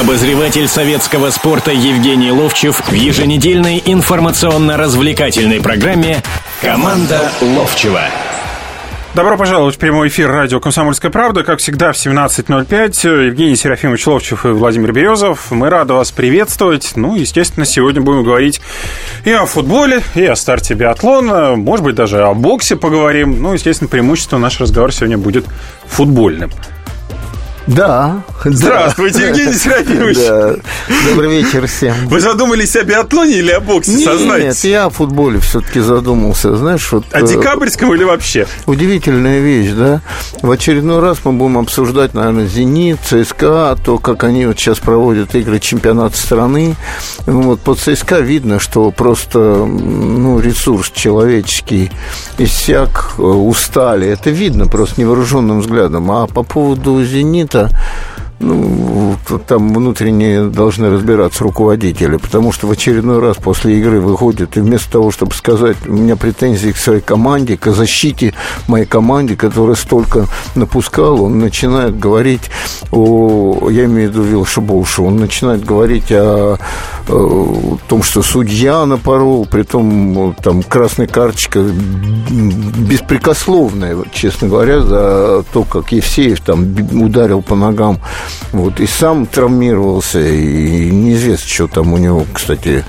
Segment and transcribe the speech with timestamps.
[0.00, 6.22] Обозреватель советского спорта Евгений Ловчев в еженедельной информационно-развлекательной программе
[6.60, 8.02] «Команда Ловчева».
[9.14, 11.44] Добро пожаловать в прямой эфир радио «Комсомольская правда».
[11.44, 15.50] Как всегда, в 17.05 Евгений Серафимович Ловчев и Владимир Березов.
[15.50, 16.92] Мы рады вас приветствовать.
[16.94, 18.60] Ну, естественно, сегодня будем говорить
[19.24, 21.56] и о футболе, и о старте биатлона.
[21.56, 23.40] Может быть, даже о боксе поговорим.
[23.40, 25.46] Ну, естественно, преимущество наш разговор сегодня будет
[25.86, 26.50] футбольным.
[27.66, 28.22] Да.
[28.44, 29.26] Здравствуйте, да.
[29.26, 30.16] Евгений Серафимович.
[30.18, 30.54] Да.
[31.08, 31.94] Добрый вечер всем.
[32.06, 34.64] Вы задумались о биатлоне или о боксе, Нет, сознайтесь?
[34.64, 36.92] Нет, я о футболе все-таки задумался, знаешь.
[36.92, 38.46] Вот, о декабрьском или вообще?
[38.66, 40.00] Удивительная вещь, да?
[40.42, 45.34] В очередной раз мы будем обсуждать, наверное, «Зенит», ЦСКА, то, как они вот сейчас проводят
[45.34, 46.76] игры чемпионата страны.
[47.26, 51.90] Вот по ЦСКА видно, что просто ну, ресурс человеческий
[52.38, 54.08] иссяк, э, устали.
[54.08, 56.10] Это видно просто невооруженным взглядом.
[56.12, 57.70] А по поводу «Зенита», это
[58.38, 64.60] ну, там внутренне должны разбираться руководители, потому что в очередной раз после игры выходит, и
[64.60, 68.34] вместо того, чтобы сказать, у меня претензии к своей команде, к защите
[68.68, 72.50] моей команде, которая столько напускала, он начинает говорить
[72.92, 76.58] о, я имею в виду Вилша Болша, он начинает говорить о,
[77.08, 85.64] о том, что судья напорол, при том там красная карточка беспрекословная, честно говоря, за то,
[85.64, 88.00] как Евсеев там ударил по ногам
[88.52, 92.84] вот, и сам травмировался, и неизвестно, что там у него, кстати,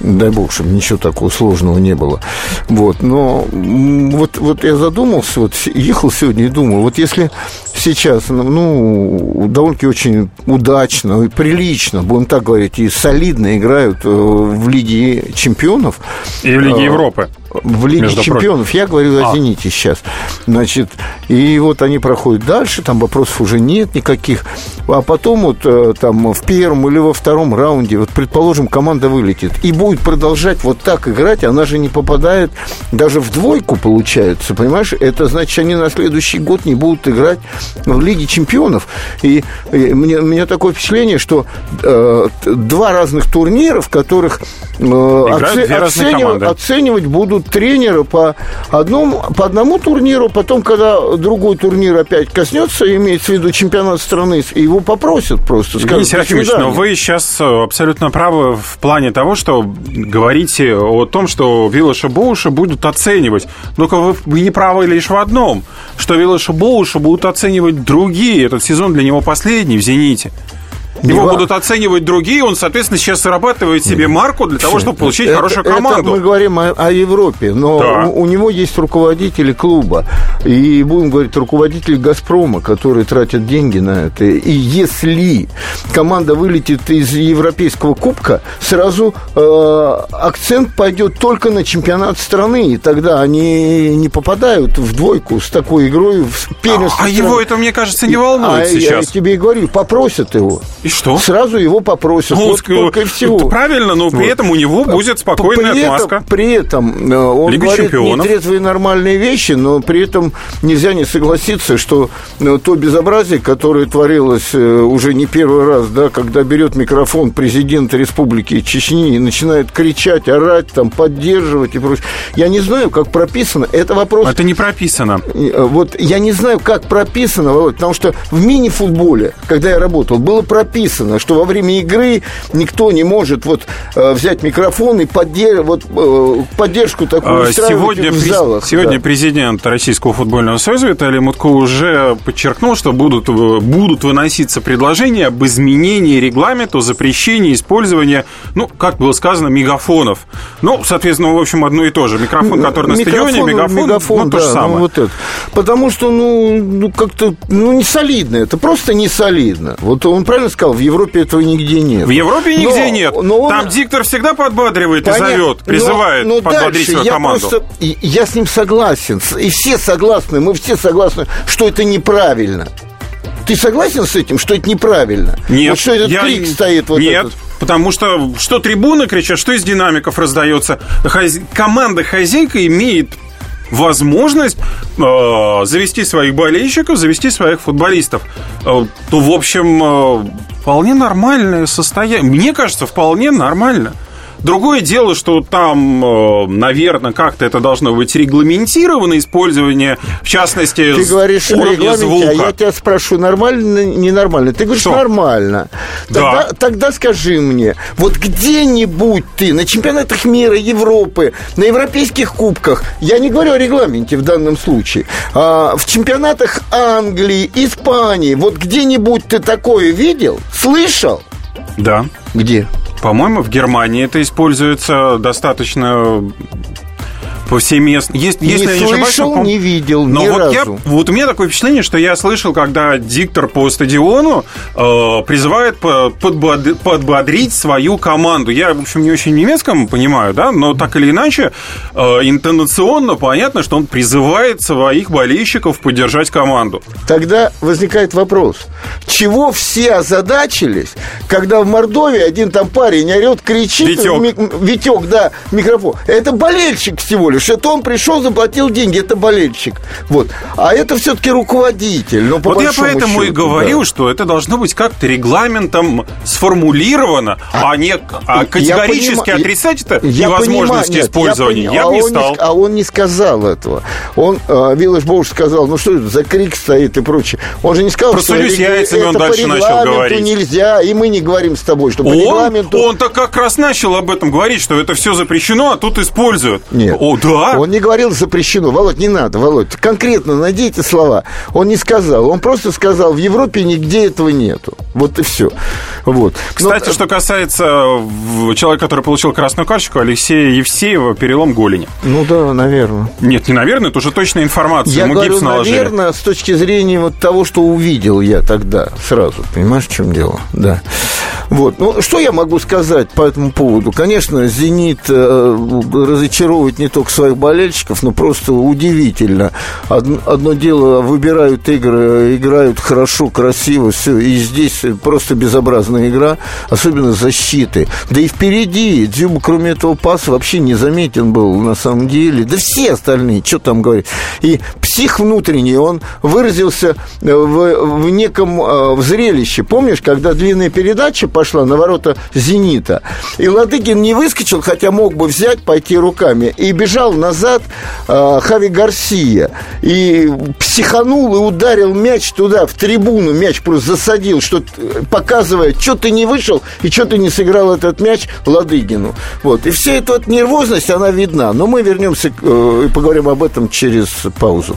[0.00, 2.20] дай бог, чтобы ничего такого сложного не было.
[2.68, 7.30] Вот, но вот, вот я задумался, вот ехал сегодня и думал, вот если
[7.74, 14.68] сейчас, ну, довольно-таки очень удачно и прилично, будем так говорить, и солидно играют э, в
[14.68, 16.00] Лиге чемпионов.
[16.42, 17.28] И в Лиге э, Европы
[17.62, 18.66] в Лиге Между чемпионов.
[18.66, 18.78] Прочим.
[18.78, 19.34] Я говорю о а.
[19.34, 20.02] «Зените» сейчас.
[20.46, 20.90] Значит,
[21.28, 24.44] и вот они проходят дальше, там вопросов уже нет никаких.
[24.88, 29.52] А потом вот э, там в первом или во втором раунде, вот предположим, команда вылетит
[29.62, 32.50] и будет продолжать вот так играть, она же не попадает
[32.92, 34.92] даже в двойку, получается, понимаешь?
[34.92, 37.38] Это значит, они на следующий год не будут играть
[37.86, 38.88] в Лиге чемпионов.
[39.22, 41.46] И, и мне, у меня такое впечатление, что
[41.82, 44.40] э, два разных турнира, в которых
[44.78, 48.36] э, оце, оценивать, оценивать будут тренера по,
[48.70, 54.42] одному, по одному турниру, потом, когда другой турнир опять коснется, имеется в виду чемпионат страны,
[54.54, 55.78] его попросят просто.
[55.78, 61.28] Евгений Серафимович, но вы сейчас э, абсолютно правы в плане того, что говорите о том,
[61.28, 63.46] что Виллаша Боуша будут оценивать.
[63.76, 65.62] Только вы, вы не правы лишь в одном,
[65.96, 68.46] что Виллаша Боуша будут оценивать другие.
[68.46, 70.32] Этот сезон для него последний в «Зените».
[71.04, 75.36] Его будут оценивать другие, он, соответственно, сейчас зарабатывает себе марку для того, чтобы получить это,
[75.36, 76.00] хорошую команду.
[76.00, 78.06] Это мы говорим о, о Европе, но да.
[78.06, 80.04] у, у него есть руководители клуба,
[80.44, 84.24] и будем говорить, руководители «Газпрома», которые тратят деньги на это.
[84.24, 85.48] И если
[85.92, 93.20] команда вылетит из Европейского кубка, сразу э, акцент пойдет только на чемпионат страны, и тогда
[93.20, 97.04] они не попадают в двойку с такой игрой в первенство.
[97.04, 99.06] А, а его это, мне кажется, не волнует а, сейчас.
[99.06, 100.62] Я тебе и говорю, попросят его.
[100.82, 101.18] И что?
[101.18, 102.38] Сразу его попросят.
[102.38, 103.48] Ну, вот только и всего.
[103.48, 104.26] Правильно, но при вот.
[104.26, 106.16] этом у него будет спокойная при отмазка.
[106.16, 108.26] Этом, при этом э, он Лига говорит чемпионов.
[108.26, 110.32] нетрезвые нормальные вещи, но при этом
[110.62, 112.10] нельзя не согласиться, что
[112.40, 117.96] э, то безобразие, которое творилось э, уже не первый раз, да, когда берет микрофон президента
[117.96, 122.04] Республики Чечни и начинает кричать, орать, там, поддерживать и прочее.
[122.36, 123.66] Я не знаю, как прописано.
[123.72, 124.28] Это вопрос...
[124.28, 125.20] Это не прописано.
[125.34, 130.42] Вот я не знаю, как прописано, Володь, потому что в мини-футболе, когда я работал, было
[130.42, 133.62] прописано прописано, что во время игры никто не может вот
[133.94, 135.64] э, взять микрофон и поддерж...
[135.64, 138.66] вот, э, поддержку такую а, сегодня в залах.
[138.66, 139.00] Сегодня да.
[139.00, 146.18] президент Российского футбольного союза Виталий Мутко уже подчеркнул, что будут, будут выноситься предложения об изменении
[146.18, 148.24] регламента, о запрещении использования,
[148.56, 150.26] ну, как было сказано, мегафонов.
[150.60, 152.18] Ну, соответственно, в общем, одно и то же.
[152.18, 154.74] Микрофон, который на микрофон, стадионе, мегафон, мегафон ну, да, то же самое.
[154.74, 155.10] Ну, вот это.
[155.52, 159.76] Потому что, ну, ну как-то, ну, не солидно это, просто не солидно.
[159.80, 162.06] Вот он правильно сказал, сказал, в Европе этого нигде нет.
[162.06, 163.14] В Европе нигде но, нет.
[163.22, 163.50] Но он...
[163.50, 165.24] Там диктор всегда подбадривает Понятно.
[165.24, 167.48] и зовет, призывает но, но подбодрить свою команду.
[167.48, 169.20] Просто, я с ним согласен.
[169.38, 172.68] И все согласны, мы все согласны, что это неправильно.
[173.46, 175.38] Ты согласен с этим, что это неправильно?
[175.50, 175.70] Нет.
[175.70, 176.22] Вот что этот я...
[176.22, 177.26] крик стоит вот Нет.
[177.26, 177.34] Этот?
[177.60, 180.80] Потому что что трибуны кричат, что из динамиков раздается.
[181.04, 181.38] Хаз...
[181.52, 183.10] Команда хозяйка имеет
[183.74, 188.22] возможность э, завести своих болельщиков, завести своих футболистов,
[188.64, 190.30] э, то, в общем, э,
[190.60, 192.30] вполне нормальное состояние.
[192.30, 193.92] Мне кажется, вполне нормально.
[194.44, 201.04] Другое дело, что там, э, наверное, как-то это должно быть регламентировано, использование, в частности, Ты
[201.06, 202.28] говоришь уровня звука.
[202.28, 204.52] а я тебя спрошу, нормально, ненормально?
[204.52, 204.90] Ты говоришь, Что?
[204.94, 205.68] нормально.
[206.08, 206.48] Тогда, Да.
[206.58, 213.30] тогда скажи мне, вот где-нибудь ты на чемпионатах мира, Европы, на европейских кубках, я не
[213.30, 219.90] говорю о регламенте в данном случае, а в чемпионатах Англии, Испании, вот где-нибудь ты такое
[219.92, 221.22] видел, слышал?
[221.78, 222.04] Да.
[222.34, 222.66] Где?
[223.04, 226.24] По-моему, в Германии это используется достаточно
[227.48, 228.16] повсеместно.
[228.16, 230.80] Есть, Не если я не ошибаюсь, слышал, не видел Но ни вот, я, разу.
[230.84, 234.44] вот у меня такое впечатление, что я слышал, когда диктор по стадиону
[234.74, 238.50] э, призывает по- подбод- подбодрить свою команду.
[238.50, 241.52] Я, в общем, не очень немецком понимаю, да, но так или иначе,
[241.94, 246.82] э, интонационно понятно, что он призывает своих болельщиков поддержать команду.
[247.06, 248.56] Тогда возникает вопрос,
[249.06, 250.92] чего все озадачились,
[251.28, 254.12] когда в Мордовии один там парень орет, кричит, Витек.
[254.12, 254.34] в ми-
[254.66, 255.94] Витек, да, микрофон.
[256.06, 259.74] Это болельщик всего лишь, это он пришел, заплатил деньги, это болельщик.
[260.08, 260.28] Вот.
[260.56, 262.24] А это все-таки руководитель.
[262.24, 263.84] Ну, по вот я поэтому и счету, говорю, да.
[263.84, 267.92] что это должно быть как-то регламентом сформулировано, а, не
[268.26, 271.62] а Я категорически понима- отрицать это Я невозможность понимаю, нет, использования.
[271.64, 272.36] Я, Я, бы а не стал.
[272.38, 273.82] а он не сказал этого.
[274.16, 277.40] Он, э, Виллаж Боуш сказал, ну что это за крик стоит и прочее.
[277.62, 280.20] Он же не сказал, Про что яйцами это он дальше начал говорить.
[280.24, 282.78] нельзя, и мы не говорим с тобой, что по Он, регламенту...
[282.78, 286.62] он-то как раз начал об этом говорить, что это все запрещено, а тут используют.
[286.70, 286.96] Нет.
[286.98, 287.58] О, да?
[287.58, 288.70] Он не говорил запрещено.
[288.70, 289.74] Володь, не надо, Володь.
[289.76, 291.24] Конкретно найдите слова.
[291.52, 292.28] Он не сказал.
[292.30, 294.74] Он просто сказал, в Европе нигде этого нету.
[294.94, 295.50] Вот и все.
[296.04, 296.34] Вот.
[296.34, 301.88] Но- Кстати, что касается в- человека, который получил красную карточку, Алексея Евсеева, перелом голени.
[302.02, 303.10] Ну да, наверное.
[303.20, 304.94] Нет, не наверное, это уже точная информация.
[304.94, 305.74] Я Ему говорю, гипс наложили.
[305.76, 309.44] наверное, с точки зрения вот того, что увидел я тогда сразу.
[309.54, 310.40] Понимаешь, в чем дело?
[310.52, 310.80] Да.
[311.50, 311.78] Вот.
[311.78, 313.92] Ну, что я могу сказать по этому поводу?
[313.92, 315.56] Конечно, «Зенит» э,
[315.92, 319.52] разочаровывает не только своих болельщиков, но просто удивительно.
[319.88, 324.18] Од- Одно дело, выбирают игры, играют хорошо, красиво, все.
[324.18, 326.38] И здесь просто безобразная игра,
[326.70, 327.88] особенно защиты.
[328.10, 332.44] Да и впереди Дзюба, кроме этого паса, вообще не заметен был на самом деле.
[332.44, 334.06] Да все остальные, что там говорить.
[334.40, 334.60] И
[334.94, 339.64] псих внутренний, он выразился э, в, в неком э, в зрелище.
[339.64, 343.02] Помнишь, когда длинная передача пошла на ворота «Зенита»,
[343.38, 347.62] и Ладыгин не выскочил, хотя мог бы взять, пойти руками, и бежал назад
[348.06, 349.50] э, Хави Гарсия.
[349.82, 354.62] И психанул и ударил мяч туда, в трибуну, мяч просто засадил, что
[355.10, 359.12] показывает, что ты не вышел и что ты не сыграл этот мяч Ладыгину.
[359.42, 359.66] Вот.
[359.66, 361.52] И вся эта вот нервозность, она видна.
[361.52, 364.08] Но мы вернемся и поговорим об этом через
[364.38, 364.76] паузу.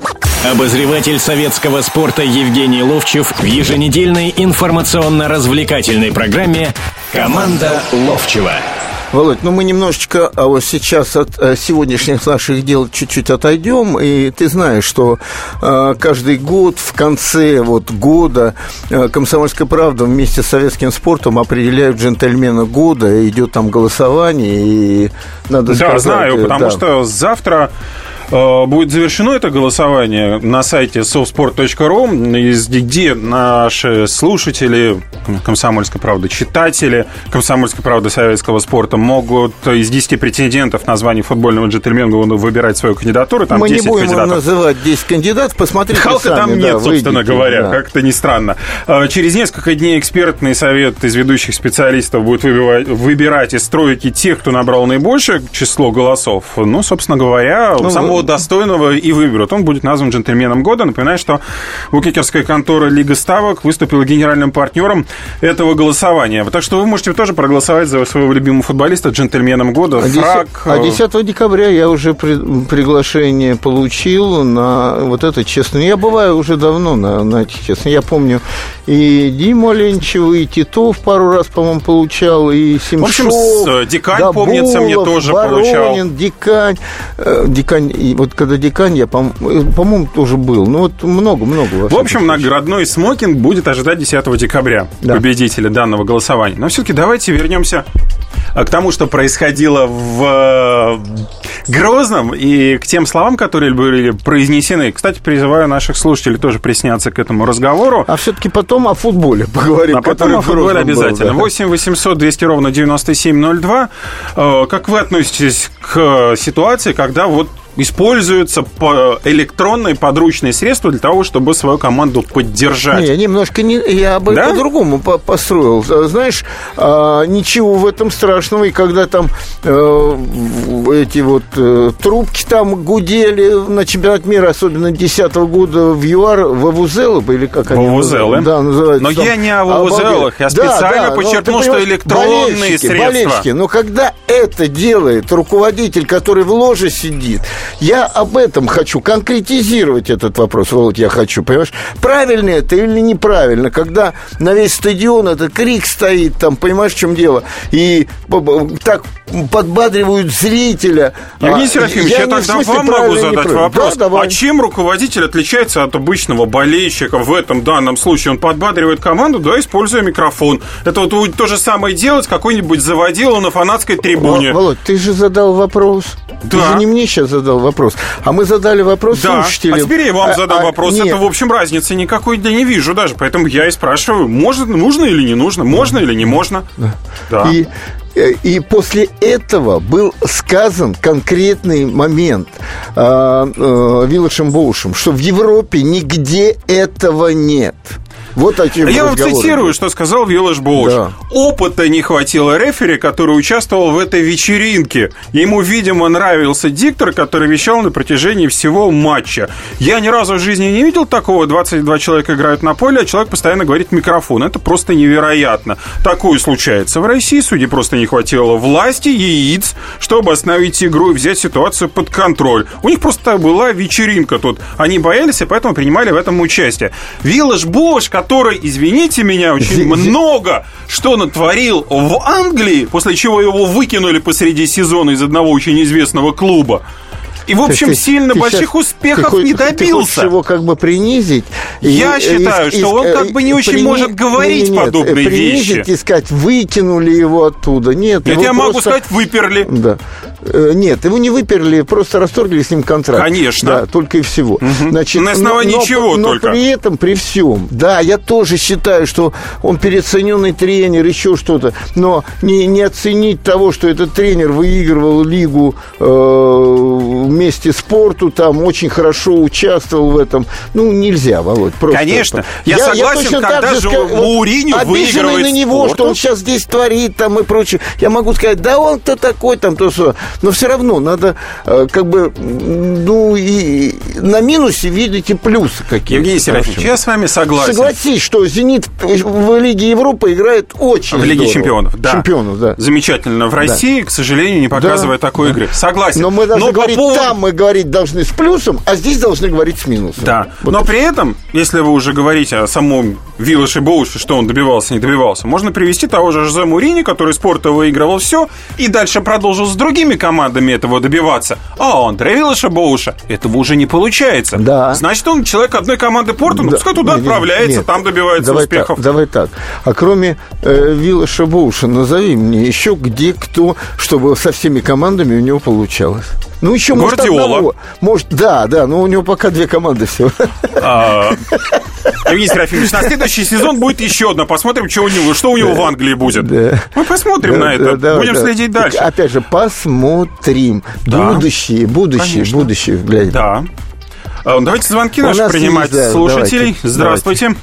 [0.43, 6.73] Обозреватель советского спорта Евгений Ловчев в еженедельной информационно-развлекательной программе
[7.13, 8.53] «Команда Ловчева».
[9.11, 14.31] Володь, ну мы немножечко а вот сейчас от э, сегодняшних наших дел чуть-чуть отойдем, и
[14.31, 15.19] ты знаешь, что
[15.61, 18.55] э, каждый год в конце вот года
[18.89, 25.11] э, «Комсомольская правда» вместе с советским спортом определяют джентльмена года, идет там голосование, и
[25.49, 26.01] надо Да, сказать...
[26.01, 26.71] знаю, э, потому да.
[26.71, 27.69] что завтра
[28.31, 35.01] будет завершено это голосование на сайте softsport.ru, где наши слушатели
[35.43, 42.01] «Комсомольской правды», читатели «Комсомольской правды» советского спорта могут из 10 претендентов на звание футбольного джентльмена
[42.11, 43.45] выбирать свою кандидатуру.
[43.47, 44.35] Там Мы не 10 будем кандидатов.
[44.35, 47.69] называть 10 кандидатов, посмотрите Халка сами, там да, нет, собственно выйдите, говоря, да.
[47.71, 48.55] как-то не странно.
[48.87, 54.39] А, Через несколько дней экспертный совет из ведущих специалистов будет выбивать- выбирать из тройки тех,
[54.39, 56.45] кто набрал наибольшее число голосов.
[56.55, 59.53] Ну, собственно говоря, Ну, самого достойного и выберут.
[59.53, 60.85] Он будет назван джентльменом года.
[60.85, 61.41] Напоминаю, что
[61.91, 65.05] букекерская контора Лига Ставок выступила генеральным партнером
[65.41, 66.43] этого голосования.
[66.45, 69.99] Так что вы можете тоже проголосовать за своего любимого футболиста джентльменом года.
[69.99, 75.43] А 10, Фраг, а э, 10 декабря я уже при- приглашение получил на вот это
[75.43, 75.77] честно.
[75.79, 77.89] Я бываю уже давно на, на этих честно.
[77.89, 78.41] Я помню
[78.87, 82.99] и Диму Оленчева, и Титов пару раз, по-моему, получал, и Семшов.
[82.99, 85.83] В общем, э, Дикань, помнится, мне тоже получал.
[85.83, 86.77] Воронин, Дикань.
[87.17, 90.65] Э, Дикань, и вот когда Дикань, я, по- э, по-моему, тоже был.
[90.67, 91.89] Ну, вот много-много.
[91.89, 95.15] В общем, наградной смокинг будет ожидать 10 декабря Да.
[95.15, 96.55] победителя данного голосования.
[96.57, 97.85] Но все-таки давайте вернемся
[98.53, 100.99] а, к тому, что происходило в
[101.67, 102.33] Грозном.
[102.33, 107.45] И к тем словам, которые были произнесены, кстати, призываю наших слушателей тоже присняться к этому
[107.45, 108.03] разговору.
[108.07, 109.97] А все-таки потом о футболе поговорим.
[109.97, 111.31] А потом о футболе обязательно.
[111.31, 111.43] Был, да.
[111.43, 113.89] 8 800 200 ровно 9702.
[114.35, 117.47] Э, как вы относитесь к ситуации, когда вот
[117.77, 118.65] используются
[119.23, 123.07] электронные подручные средства для того, чтобы свою команду поддержать.
[123.07, 124.49] Не, немножко не, я бы да?
[124.49, 125.83] по-другому по построил.
[125.83, 126.43] Знаешь,
[126.77, 128.65] а, ничего в этом страшного.
[128.65, 129.29] И когда там
[129.63, 130.17] э,
[130.93, 136.67] эти вот э, трубки там гудели на чемпионат мира, особенно 10 года в ЮАР, в
[136.67, 138.41] Авузелы, или как они Вавузелы.
[138.41, 139.03] Да, называются.
[139.03, 143.05] Но там, я не о Вавузелах, я специально да, подчеркнул, что электронные болельщики, средства.
[143.05, 143.49] Болельщики.
[143.49, 147.41] Но когда это делает руководитель, который в ложе сидит,
[147.79, 151.73] я об этом хочу конкретизировать этот вопрос, Володь, я хочу, понимаешь?
[152.01, 157.15] Правильно это или неправильно, когда на весь стадион этот крик стоит, там, понимаешь, в чем
[157.15, 158.07] дело, и
[158.83, 159.03] так
[159.51, 161.13] подбадривают зрителя.
[161.39, 163.95] Евгений а, Серафимович, я, я тогда вам могу задать вопрос.
[163.95, 168.33] Да, а чем руководитель отличается от обычного болельщика в этом данном случае?
[168.33, 170.61] Он подбадривает команду, да, используя микрофон.
[170.85, 174.51] Это вот то же самое делать какой-нибудь заводила на фанатской трибуне.
[174.53, 176.05] Володь, ты же задал вопрос.
[176.43, 176.49] Да.
[176.49, 179.43] Ты же не мне сейчас задал вопрос, а мы задали вопрос да.
[179.43, 179.79] слушателям.
[179.79, 180.93] А теперь я вам а, задам а, вопрос.
[180.93, 181.07] Нет.
[181.07, 183.15] Это, в общем, разницы никакой я не вижу даже.
[183.15, 186.63] Поэтому я и спрашиваю, может, нужно или не нужно, можно или не можно.
[186.77, 186.93] Да.
[187.29, 187.51] да.
[187.51, 187.67] И
[188.15, 192.47] э, и после этого был сказан конкретный момент
[192.95, 197.75] э, э, Виллашем Боушем, что в Европе нигде этого нет.
[198.35, 200.91] Вот такие Я вам цитирую, что сказал Виллаж Боуш.
[200.91, 201.11] Да.
[201.31, 205.11] Опыта не хватило рефери, который участвовал в этой вечеринке.
[205.33, 209.49] Ему, видимо, нравился диктор, который вещал на протяжении всего матча.
[209.79, 211.47] Я ни разу в жизни не видел такого.
[211.47, 214.43] 22 человека играют на поле, а человек постоянно говорит в микрофон.
[214.43, 215.77] Это просто невероятно.
[216.03, 217.41] Такое случается в России.
[217.41, 222.67] Судьи просто не хватило власти, яиц, чтобы остановить игру и взять ситуацию под контроль.
[222.83, 224.59] У них просто была вечеринка тут.
[224.77, 226.91] Они боялись и поэтому принимали в этом участие.
[227.71, 228.20] Бош, который,
[228.61, 235.21] извините меня, очень много что натворил в Англии, после чего его выкинули посреди сезона из
[235.21, 236.83] одного очень известного клуба.
[237.47, 240.21] И, в общем, ты, сильно больших успехов ты, не добился.
[240.21, 241.45] Ты его как бы принизить.
[241.81, 243.87] Я и, считаю, и, что он как бы не очень прини...
[243.87, 245.89] может говорить нет, подобные принизить вещи.
[245.89, 247.93] и сказать, выкинули его оттуда.
[247.93, 248.53] Нет, Нет я просто...
[248.53, 249.67] могу сказать, выперли.
[249.69, 249.97] Да.
[250.43, 253.23] Э, нет, его не выперли, просто расторгли с ним контракт.
[253.23, 253.69] Конечно.
[253.69, 254.55] Да, только и всего.
[254.55, 254.89] Угу.
[254.89, 256.47] Значит, На основании но, чего но, только?
[256.47, 261.73] Но при этом, при всем, да, я тоже считаю, что он переоцененный тренер, еще что-то,
[261.95, 266.05] но не, не оценить того, что этот тренер выигрывал лигу э,
[267.31, 271.73] вместе спорту, там очень хорошо участвовал в этом, ну, нельзя, Володь.
[271.73, 272.45] Просто Конечно.
[272.65, 275.95] Я, я согласен, я когда же, же Мауриню выигрывает на него, спорту?
[275.95, 277.81] что он сейчас здесь творит там и прочее.
[277.99, 281.35] Я могу сказать, да он кто такой там, то что но все равно надо
[281.65, 286.15] э, как бы, ну, и на минусе видеть и плюсы какие-то.
[286.15, 287.73] Евгений Серафимович, я с вами согласен.
[287.73, 292.11] Согласись, что «Зенит» в Лиге Европы играет очень В Лиге чемпионов, да.
[292.11, 292.75] Чемпионов, да.
[292.77, 293.47] Замечательно.
[293.47, 294.07] В России, да.
[294.07, 295.27] к сожалению, не показывает да.
[295.27, 295.69] такой игры.
[295.71, 296.21] Согласен.
[296.21, 297.19] Но мы должны Но говорить, поводу...
[297.21, 300.23] там мы говорить должны с плюсом, а здесь должны говорить с минусом.
[300.23, 300.47] Да.
[300.63, 300.87] Вот Но это.
[300.87, 305.45] при этом, если вы уже говорите о самом Виллаше Боуше, что он добивался, не добивался,
[305.45, 310.15] можно привести того же Жозе Мурини, который спорта выигрывал все, и дальше продолжил с другими
[310.15, 311.59] командами этого добиваться.
[311.77, 314.57] А у Андрея Виллаша Боуша этого уже не получается.
[314.57, 314.93] Да.
[314.95, 316.77] Значит, он человек одной команды Порта, ну, да.
[316.77, 317.85] пускай туда нет, отправляется, нет.
[317.85, 318.95] там добивается давай успехов.
[318.95, 319.49] Так, давай так.
[319.83, 325.39] А кроме э, Виллаша Боуша, назови мне еще где кто, чтобы со всеми командами у
[325.39, 326.25] него получалось.
[326.61, 327.75] Ну, еще, может, одного.
[328.01, 330.31] Может, да, да, но у него пока две команды всего.
[330.75, 331.31] А,
[332.25, 334.45] Евгений Серафимович, на следующий сезон будет еще одна.
[334.45, 336.49] Посмотрим, что у него, что у него в Англии будет.
[336.95, 338.15] Мы посмотрим на это.
[338.17, 338.97] Будем следить дальше.
[338.97, 340.83] Опять же, посмотрим.
[341.05, 342.97] Будущее, будущее, будущее.
[343.31, 343.63] Да.
[344.43, 346.77] А, давайте звонки наши принимать слушателей.
[346.83, 347.55] Здравствуйте.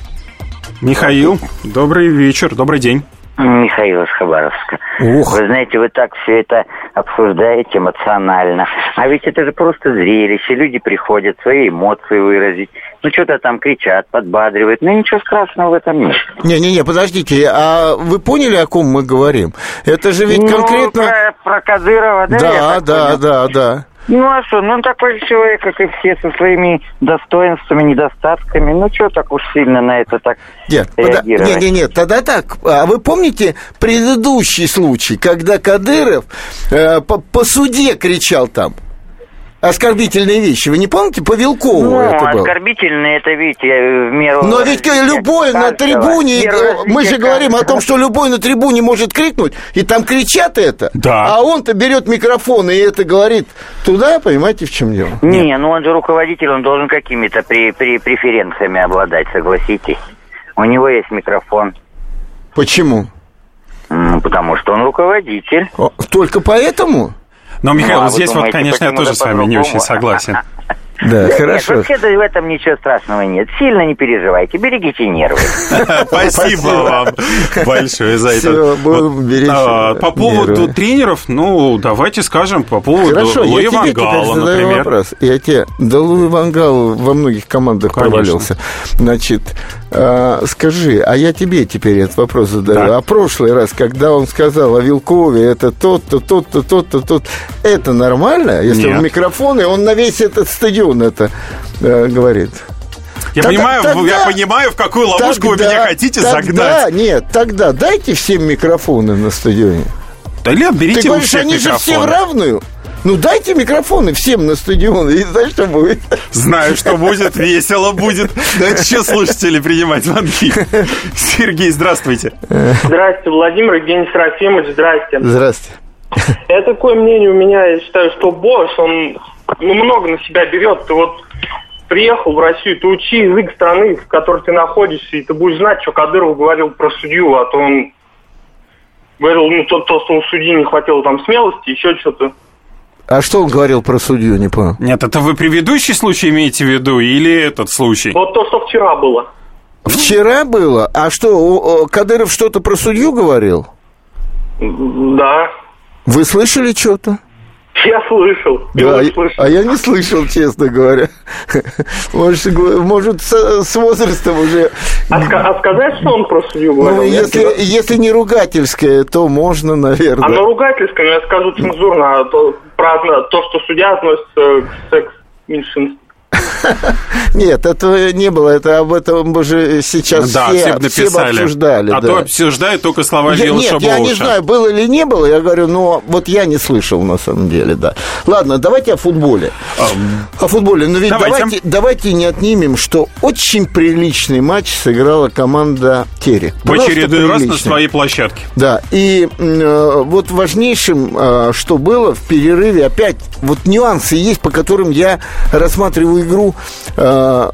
[0.81, 3.03] Михаил, добрый вечер, добрый день.
[3.39, 4.79] Михаил из Хабаровска.
[5.01, 5.33] Ух.
[5.33, 6.65] Вы знаете, вы так все это
[6.95, 8.67] обсуждаете эмоционально.
[8.97, 10.55] А ведь это же просто зрелище.
[10.55, 12.71] Люди приходят свои эмоции выразить.
[13.03, 14.83] Ну, что-то там кричат, подбадривают.
[14.83, 16.17] Ну, ничего страшного в этом нет.
[16.43, 17.49] Не-не-не, подождите.
[17.53, 19.53] А вы поняли, о ком мы говорим?
[19.87, 21.03] Это же ведь ну, конкретно...
[21.05, 22.39] Про, про Кадырова, да?
[22.39, 23.85] Да, да, да, да.
[24.09, 28.73] Ну а что, ну он такой человек, как и все, со своими достоинствами, недостатками.
[28.73, 30.39] Ну что так уж сильно на это так
[30.69, 31.49] нет, реагировать?
[31.49, 32.57] Нет, нет, нет, тогда так.
[32.65, 36.25] А вы помните предыдущий случай, когда Кадыров
[36.71, 38.75] э, по, по суде кричал там?
[39.61, 40.69] Оскорбительные вещи.
[40.69, 41.23] Вы не помните?
[41.23, 42.43] По Вилкову Ну, это было.
[42.43, 44.43] оскорбительные, это, видите, в меру...
[44.45, 48.83] Но ведь любой на трибуне, Меру мы же говорим о том, что любой на трибуне
[48.83, 51.37] может крикнуть, и там кричат это, Да.
[51.37, 53.49] а он-то берет микрофон и это говорит
[53.85, 55.11] туда, понимаете, в чем дело?
[55.23, 59.99] Не, ну он же руководитель, он должен какими-то при, при, преференциями обладать, согласитесь.
[60.57, 61.75] У него есть микрофон,
[62.55, 63.07] Почему?
[63.91, 65.69] М, потому что он руководитель.
[66.11, 67.13] Только поэтому?
[67.63, 70.39] Но, Михаил, Ну, а здесь вот, думаете, конечно, я тоже с вами не очень согласен.
[71.01, 73.49] Да, Нет, вообще-то в этом ничего страшного нет.
[73.59, 75.39] Сильно не переживайте, берегите нервы.
[76.09, 77.09] Спасибо вам
[77.65, 78.77] большое за это.
[79.51, 84.05] А, По поводу тренеров, ну, давайте скажем по поводу Хорошо, я Луи тебе Ван теперь
[84.05, 84.79] Гала, задаю например.
[84.79, 85.15] вопрос.
[85.21, 88.57] Я тебе, да Луи Ван Гал во многих командах провалился.
[88.95, 89.43] Значит,
[89.93, 92.87] а, скажи, а я тебе теперь этот вопрос задаю.
[92.89, 92.97] Да.
[92.97, 97.23] А прошлый раз, когда он сказал о Вилкове, это тот-то, тот-то, тот-то, тот,
[97.63, 98.63] это нормально?
[98.63, 101.31] Если в микрофон, и он на весь этот стадион это
[101.81, 102.51] э, говорит.
[103.35, 106.95] Я Тогда- понимаю, я тогда- понимаю, в какую ловушку вы Тогда- меня хотите тогда, загнать.
[106.95, 109.85] Нет, тогда дайте всем микрофоны на стадионе.
[110.45, 112.13] Да, Лен, берите Ты говоришь, они же все в микрофоны.
[112.13, 112.63] равную.
[113.05, 115.99] Ну, дайте микрофоны всем на стадион, и знаешь, что будет?
[116.33, 118.31] Знаю, что будет, весело будет.
[118.59, 120.53] Давайте еще слушатели принимать звонки.
[121.15, 122.33] Сергей, здравствуйте.
[122.85, 125.21] Здрасте, Владимир Евгений Серафимович, здрасте.
[125.21, 125.71] Здрасте.
[126.49, 129.19] Это такое мнение у меня, я считаю, что Бош, он
[129.61, 130.87] ну, много на себя берет.
[130.87, 131.23] Ты вот
[131.89, 135.81] приехал в Россию, ты учи язык страны, в которой ты находишься, и ты будешь знать,
[135.83, 137.93] что Кадыров говорил про судью, а то он
[139.19, 142.33] говорил, ну, то, то, что у судьи не хватило там смелости, еще что-то.
[143.09, 144.77] А что он говорил про судью, не понял?
[144.79, 148.13] Нет, это вы предыдущий случай имеете в виду или этот случай?
[148.13, 149.31] Вот то, что вчера было.
[149.85, 150.91] Вчера было?
[150.93, 153.67] А что, Кадыров что-то про судью говорил?
[154.61, 155.51] Да,
[156.05, 157.19] Вы слышали что-то?
[157.87, 158.61] Я слышал.
[158.75, 159.45] Да, я- слышал.
[159.45, 161.09] а я не слышал, честно говоря.
[162.13, 164.71] Может, может с, возрастом уже...
[165.11, 166.97] А, а сказать, что он про судью говорил?
[166.97, 170.39] Ну, если, если не ругательское, то можно, А на наверное.
[170.39, 175.99] ругательском я скажу цензурно, а то, про одно- то, что судья относится к секс-меньшинству.
[177.35, 178.51] Нет, этого не было.
[178.51, 181.91] Это об этом уже сейчас Да, все, все все обсуждали.
[181.91, 182.09] А да.
[182.09, 185.41] то обсуждают только слова Я- Вилла нет, я не знаю, было или не было, я
[185.41, 187.95] говорю, но вот я не слышал на самом деле, да.
[188.27, 189.53] Ладно, давайте о футболе.
[190.41, 191.39] О футболе, но ведь Давайте.
[191.39, 196.55] давайте, давайте не отнимем, что очень приличный матч сыграла команда Терек.
[196.65, 198.43] В очередной раз на своей площадке.
[198.57, 204.51] Да, и э, вот важнейшим, э, что было в перерыве, опять вот нюансы есть, по
[204.51, 205.21] которым я
[205.53, 206.48] рассматриваю игру.
[206.97, 207.51] Э,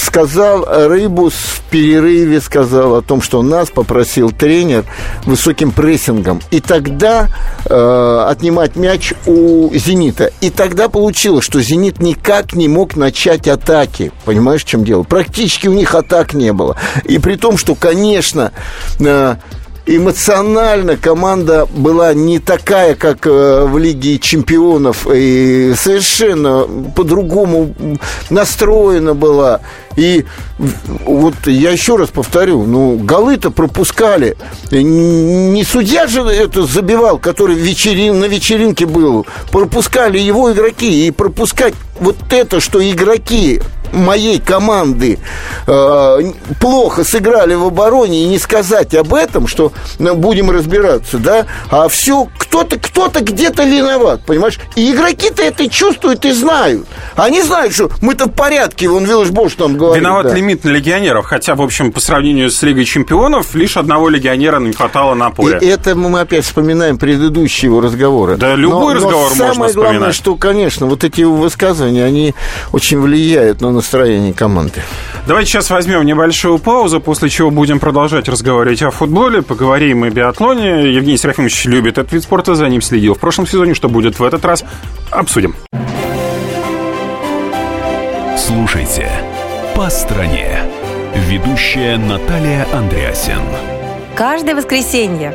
[0.00, 4.84] сказал Рыбус в перерыве, сказал о том, что нас попросил тренер
[5.24, 6.40] высоким прессингом.
[6.50, 7.28] И тогда
[7.66, 10.30] э, отнимать мяч у «Зенита».
[10.40, 14.12] И тогда получилось, что «Зенит» никак не мог начать атаки.
[14.24, 15.02] Понимаешь, в чем дело?
[15.02, 16.76] Практически у них атак не было.
[17.04, 18.52] И при том, что, конечно,
[19.00, 19.36] э,
[19.86, 27.74] эмоционально команда была не такая, как э, в Лиге чемпионов, и совершенно по-другому
[28.30, 29.60] настроена была.
[29.96, 30.24] И
[30.58, 34.36] вот я еще раз повторю, ну, голы-то пропускали.
[34.70, 39.26] Не судья же это забивал, который вечерин, на вечеринке был.
[39.50, 41.06] Пропускали его игроки.
[41.06, 43.60] И пропускать вот это, что игроки
[43.92, 45.18] моей команды
[45.66, 46.18] э,
[46.60, 51.88] плохо сыграли в обороне и не сказать об этом, что ну, будем разбираться, да, а
[51.88, 54.58] все кто-то кто-то где-то виноват, понимаешь?
[54.76, 56.86] И игроки-то это чувствуют и знают.
[57.16, 60.02] Они знают, что мы-то в порядке, вон Виллаж Бош нам говорит.
[60.02, 60.34] Виноват да.
[60.34, 64.72] лимит на легионеров, хотя, в общем, по сравнению с Лигой чемпионов, лишь одного легионера не
[64.72, 65.58] хватало на поле.
[65.60, 68.36] И это мы опять вспоминаем предыдущие его разговоры.
[68.36, 72.34] Да, любой разговор можно самое главное, что, конечно, вот эти высказывания, они
[72.72, 74.80] очень влияют на настроение команды.
[75.26, 80.92] Давайте сейчас возьмем небольшую паузу, после чего будем продолжать разговаривать о футболе, поговорим и биатлоне.
[80.92, 83.74] Евгений Серафимович любит этот вид спорта, за ним следил в прошлом сезоне.
[83.74, 84.64] Что будет в этот раз,
[85.10, 85.54] обсудим.
[88.38, 89.08] Слушайте
[89.74, 90.60] «По стране».
[91.28, 93.42] Ведущая Наталья Андреасин.
[94.14, 95.34] Каждое воскресенье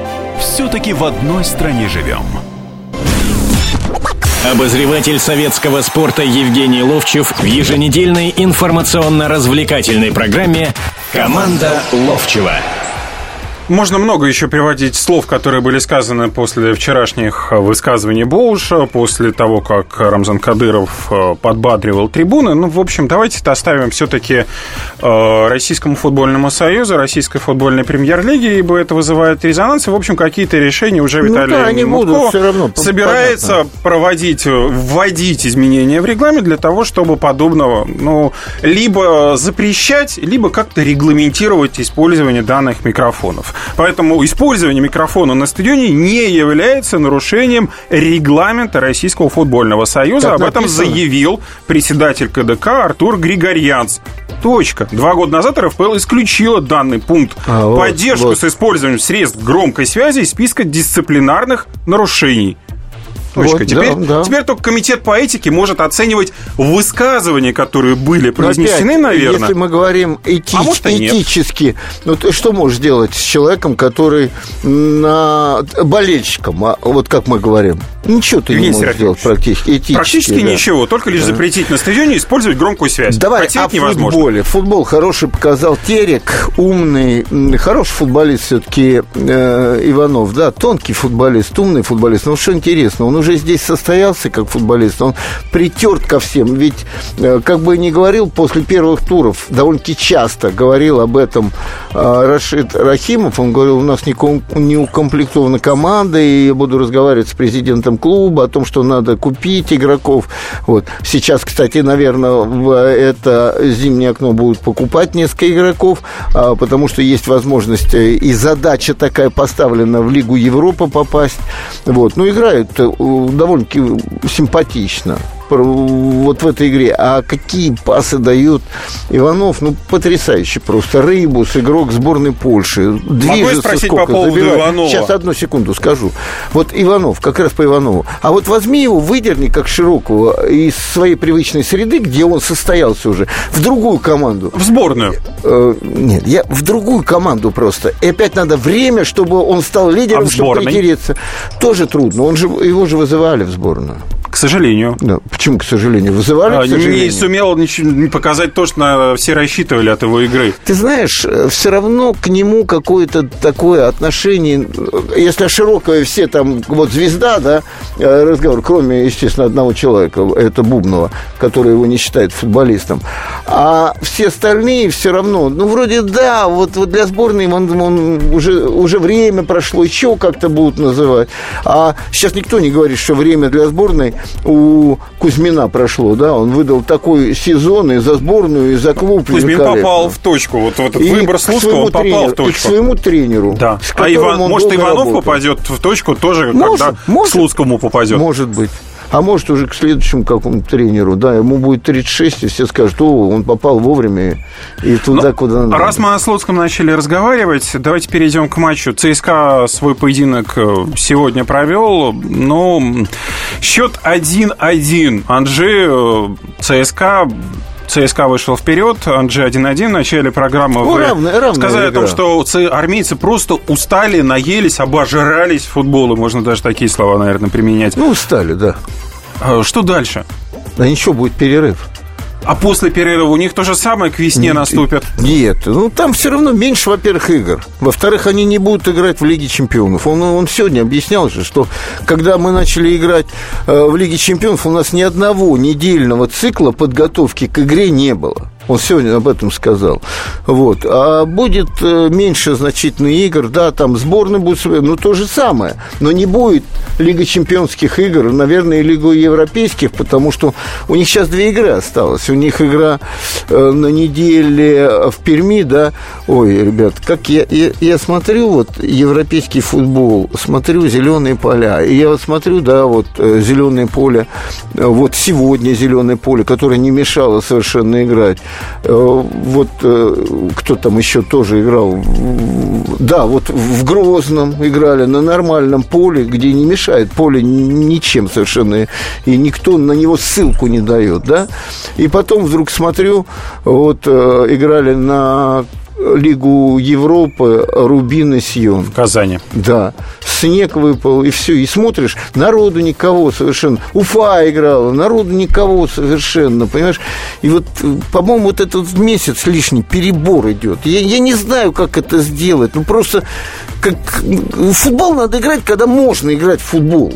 [0.41, 2.25] Все-таки в одной стране живем.
[4.51, 10.73] Обозреватель советского спорта Евгений Ловчев в еженедельной информационно-развлекательной программе
[11.13, 12.55] «Команда Ловчева».
[13.67, 19.99] Можно много еще приводить слов, которые были сказаны после вчерашних высказываний Боуша, после того, как
[19.99, 22.53] Рамзан Кадыров э, подбадривал трибуны.
[22.53, 24.45] Ну, в общем, давайте оставим все-таки
[25.01, 29.87] э, Российскому футбольному союзу, Российской футбольной премьер-лиге, ибо это вызывает резонанс.
[29.87, 33.47] И, в общем, какие-то решения уже Виталий ну, да, они Мутко будут, все равно, собирается
[33.47, 33.71] понятно.
[33.83, 41.79] проводить, вводить изменения в регламент для того, чтобы подобного, ну, либо запрещать, либо как-то регламентировать
[41.79, 43.53] использование данных микрофонов.
[43.75, 50.31] Поэтому использование микрофона на стадионе не является нарушением регламента Российского футбольного союза.
[50.31, 53.99] Так Об этом заявил председатель КДК Артур Григорьянц.
[54.41, 54.87] Точка.
[54.91, 57.37] Два года назад РФПЛ исключила данный пункт.
[57.45, 58.39] А, Поддержку вот.
[58.39, 62.57] с использованием средств громкой связи из списка дисциплинарных нарушений.
[63.33, 63.57] Точка.
[63.57, 64.23] Вот, теперь, да, да.
[64.23, 69.39] теперь только комитет по этике может оценивать высказывания, которые были произнесены, опять, наверное.
[69.39, 74.31] Если мы говорим этич, а может, этически, ну ты что можешь делать с человеком, который
[74.63, 77.79] на болельщиком, а, вот как мы говорим?
[78.03, 79.69] Ничего ты Евгений не можешь сделать практически.
[79.69, 80.51] Этически, практически да.
[80.51, 83.17] ничего, только лишь запретить на стадионе использовать громкую связь.
[83.17, 84.11] Давай Хотя о невозможно.
[84.11, 84.43] футболе.
[84.43, 87.25] Футбол хороший показал Терек, умный,
[87.57, 92.25] хороший футболист все-таки э, Иванов, да, тонкий футболист, умный футболист.
[92.25, 95.13] Ну что интересно, он уже здесь состоялся как футболист, он
[95.51, 96.55] притерт ко всем.
[96.55, 96.85] Ведь,
[97.19, 101.51] э, как бы не говорил, после первых туров довольно-таки часто говорил об этом
[101.93, 103.39] э, Рашид Рахимов.
[103.39, 108.47] Он говорил, у нас не укомплектована команда, и я буду разговаривать с президентом клуба о
[108.47, 110.27] том, что надо купить игроков.
[110.65, 110.85] Вот.
[111.03, 116.01] Сейчас, кстати, наверное, в это зимнее окно будут покупать несколько игроков,
[116.33, 121.39] а, потому что есть возможность э, и задача такая поставлена в Лигу Европы попасть.
[121.85, 122.17] Вот.
[122.17, 122.71] Ну, играют
[123.31, 123.81] довольно-таки
[124.27, 125.17] симпатично
[125.59, 126.95] вот в этой игре.
[126.97, 128.61] А какие пасы дает
[129.09, 131.01] Иванов, ну, потрясающе просто.
[131.01, 132.99] Рыбус, игрок сборной Польши.
[133.03, 134.57] Движется сколько, по поводу забивает.
[134.57, 134.89] Иванова?
[134.89, 136.11] Сейчас, одну секунду скажу.
[136.53, 138.05] Вот Иванов, как раз по Иванову.
[138.21, 143.27] А вот возьми его, выдерни как широкого из своей привычной среды, где он состоялся уже,
[143.51, 144.51] в другую команду.
[144.53, 145.15] В сборную?
[145.43, 147.93] Э, нет, я в другую команду просто.
[148.01, 151.15] И опять надо время, чтобы он стал лидером, а чтобы притереться.
[151.59, 152.23] Тоже трудно.
[152.23, 153.97] Он же, его же вызывали в сборную.
[154.31, 154.95] К сожалению.
[155.01, 155.19] Да.
[155.29, 156.13] Почему, к сожалению?
[156.13, 157.03] Вызывали, а, к сожалению?
[157.03, 160.53] Не сумел ничего, показать то, что все рассчитывали от его игры.
[160.63, 164.65] Ты знаешь, э, все равно к нему какое-то такое отношение,
[165.17, 167.61] если широкое все там, вот звезда, да,
[167.99, 173.01] э, разговор, кроме, естественно, одного человека, это Бубнова, который его не считает футболистом.
[173.45, 178.63] А все остальные все равно, ну, вроде да, вот, вот для сборной он, он уже,
[178.63, 181.27] уже время прошло, еще как-то будут называть.
[181.65, 184.13] А сейчас никто не говорит, что время для сборной
[184.45, 189.27] у Кузьмина прошло, да, он выдал такой сезон и за сборную, и за клуб.
[189.27, 192.49] Кузьмин попал в точку, вот в этот и выбор Слуцкого он попал тренеру, в точку.
[192.49, 193.55] И к своему тренеру.
[193.59, 193.79] Да.
[193.95, 195.21] А Иван, может, Иванов работал.
[195.21, 198.17] попадет в точку тоже, может, когда может, к Слуцкому попадет?
[198.17, 198.69] Может быть
[199.11, 203.29] а может уже к следующему какому-то тренеру, да, ему будет 36, и все скажут, о,
[203.29, 204.37] он попал вовремя
[204.83, 205.77] и туда, Но, куда надо.
[205.77, 208.93] Раз мы о Слуцком начали разговаривать, давайте перейдем к матчу.
[208.93, 213.05] ЦСКА свой поединок э, сегодня провел, но ну,
[213.61, 215.23] счет 1-1.
[215.27, 216.27] Анжи, э,
[216.59, 217.27] ЦСКА
[217.91, 220.75] ЦСКА вышел вперед, Анджи 1-1 в начале программы.
[220.75, 222.03] Ну, равная, равная сказали игра.
[222.03, 226.15] о том, что армейцы просто устали, наелись, обожрались футбола.
[226.15, 227.97] Можно даже такие слова, наверное, применять.
[227.97, 228.77] Ну, устали, да.
[229.41, 230.23] А, что дальше?
[230.77, 231.89] Да ничего, будет перерыв.
[232.43, 235.03] А после перерыва у них то же самое к весне наступит?
[235.19, 237.63] Нет, ну там все равно меньше, во-первых, игр.
[237.79, 240.07] Во-вторых, они не будут играть в Лиге Чемпионов.
[240.07, 241.67] Он, он сегодня объяснял же, что
[242.05, 243.27] когда мы начали играть
[243.67, 248.50] э, в Лиге Чемпионов, у нас ни одного недельного цикла подготовки к игре не было.
[248.71, 250.01] Он сегодня об этом сказал.
[250.45, 250.85] Вот.
[250.85, 255.75] А будет э, меньше значительных игр, да, там сборные будут, ну, то же самое.
[255.99, 256.63] Но не будет
[256.97, 260.53] Лига чемпионских игр, наверное, и Лигу европейских, потому что
[260.87, 262.29] у них сейчас две игры осталось.
[262.29, 263.01] У них игра
[263.49, 265.91] э, на неделе в Перми, да.
[266.27, 272.07] Ой, ребят, как я, я, я смотрю вот европейский футбол, смотрю зеленые поля, и я
[272.07, 274.27] вот смотрю, да, вот э, зеленое поле,
[274.75, 278.37] вот сегодня зеленое поле, которое не мешало совершенно играть.
[278.83, 281.99] Э, вот э, кто там еще тоже играл,
[282.99, 288.87] да, вот в Грозном играли на нормальном поле, где не мешает поле ничем совершенно,
[289.25, 291.47] и никто на него ссылку не дает, да,
[291.97, 293.27] и потом вдруг смотрю,
[293.65, 295.65] вот э, играли на
[296.15, 298.83] Лигу Европы Рубин и Сион.
[298.83, 299.39] В Казани.
[299.53, 299.93] Да.
[300.19, 301.55] Снег выпал, и все.
[301.55, 303.77] И смотришь, народу никого совершенно.
[303.93, 306.99] Уфа играла, народу никого совершенно, понимаешь?
[307.41, 307.65] И вот,
[308.11, 310.79] по-моему, вот этот месяц лишний перебор идет.
[310.85, 312.71] Я, я не знаю, как это сделать.
[312.73, 313.23] Ну, просто
[313.81, 313.95] как...
[314.73, 317.13] футбол надо играть, когда можно играть в футбол.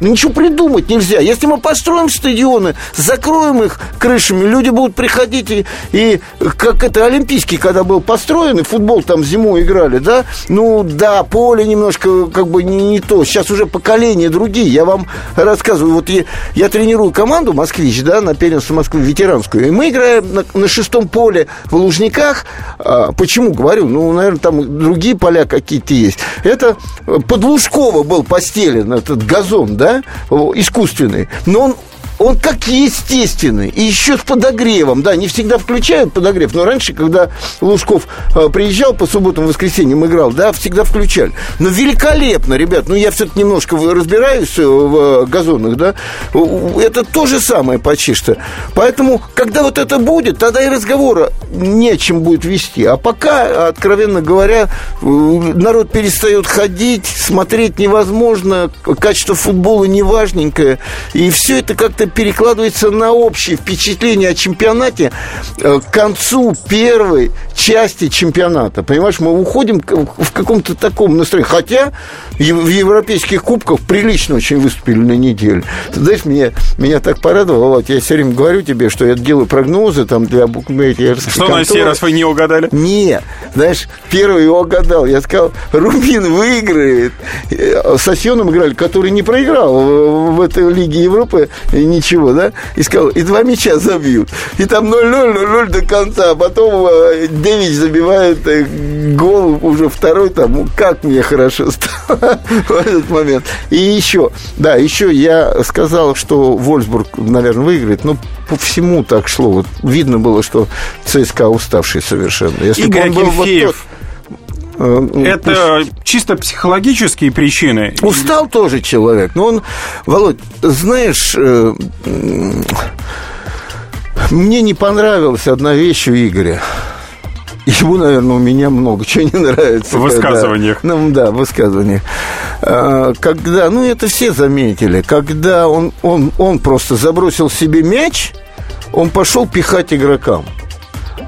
[0.00, 1.20] Ну, ничего придумать нельзя.
[1.20, 6.20] Если мы построим стадионы, закроем их крышами, люди будут приходить и, и
[6.56, 10.24] как это Олимпийский, когда был построен, и футбол там зимой играли, да?
[10.48, 13.24] Ну, да, поле немножко как бы не, не то.
[13.24, 14.66] Сейчас уже поколения другие.
[14.66, 15.94] Я вам рассказываю.
[15.94, 19.68] Вот я, я тренирую команду «Москвич», да, на первенство Москвы, ветеранскую.
[19.68, 22.44] И мы играем на, на шестом поле в Лужниках.
[22.78, 23.86] А, почему говорю?
[23.86, 26.18] Ну, наверное, там другие поля какие-то есть.
[26.42, 26.76] Это
[27.06, 29.93] под Лужково был постелен этот газон, да?
[30.02, 31.76] Да, искусственный, но он
[32.18, 33.68] он как естественный.
[33.68, 35.02] И еще с подогревом.
[35.02, 36.54] Да, не всегда включают подогрев.
[36.54, 41.32] Но раньше, когда Лужков э, приезжал по субботам, воскресеньям играл, да, всегда включали.
[41.58, 42.88] Но великолепно, ребят.
[42.88, 45.94] Ну, я все-таки немножко разбираюсь э, в э, газонах, да.
[46.32, 48.36] Это то же самое почти что.
[48.74, 52.84] Поэтому, когда вот это будет, тогда и разговора не о чем будет вести.
[52.84, 54.68] А пока, откровенно говоря,
[55.00, 60.78] народ перестает ходить, смотреть невозможно, качество футбола неважненькое.
[61.12, 65.12] И все это как-то это перекладывается на общее впечатление о чемпионате
[65.60, 68.82] э, к концу первой части чемпионата.
[68.82, 71.48] Понимаешь, мы уходим в каком-то таком настроении.
[71.48, 71.92] Хотя
[72.38, 75.64] в европейских кубках прилично очень выступили на неделю.
[75.92, 79.46] Ты знаешь, меня, меня так порадовало, Володь, я все время говорю тебе, что я делаю
[79.46, 82.68] прогнозы там для букмекерских Что на сей раз вы не угадали?
[82.72, 83.20] Не,
[83.54, 85.06] знаешь, первый его угадал.
[85.06, 87.12] Я сказал, Рубин выиграет.
[87.50, 91.48] Э, с Осьоном играли, который не проиграл в этой Лиге Европы
[91.96, 92.52] ничего, да?
[92.76, 94.28] И сказал, и два мяча забьют.
[94.58, 96.30] И там 0-0, 0-0 до конца.
[96.30, 98.64] А потом э, Девич забивает э,
[99.14, 100.68] гол уже второй там.
[100.76, 103.44] Как мне хорошо стало в этот момент.
[103.70, 108.04] И еще, да, еще я сказал, что Вольсбург, наверное, выиграет.
[108.04, 108.16] Но
[108.48, 109.50] по всему так шло.
[109.50, 110.68] Вот видно было, что
[111.04, 112.62] ЦСКА уставший совершенно.
[112.62, 113.74] Если Игорь бы он был вот
[114.78, 117.94] Это чисто психологические причины?
[118.02, 119.32] Устал тоже человек.
[119.34, 119.62] Но он,
[120.06, 121.74] Володь, знаешь, э,
[124.30, 126.60] мне не понравилась одна вещь у Игоря.
[127.66, 129.96] Ему, наверное, у меня много чего не нравится.
[129.96, 130.80] В высказываниях.
[130.80, 132.02] Когда, ну, да, в высказываниях.
[132.60, 138.32] А, когда, ну, это все заметили, когда он, он, он просто забросил себе мяч,
[138.92, 140.44] он пошел пихать игрокам.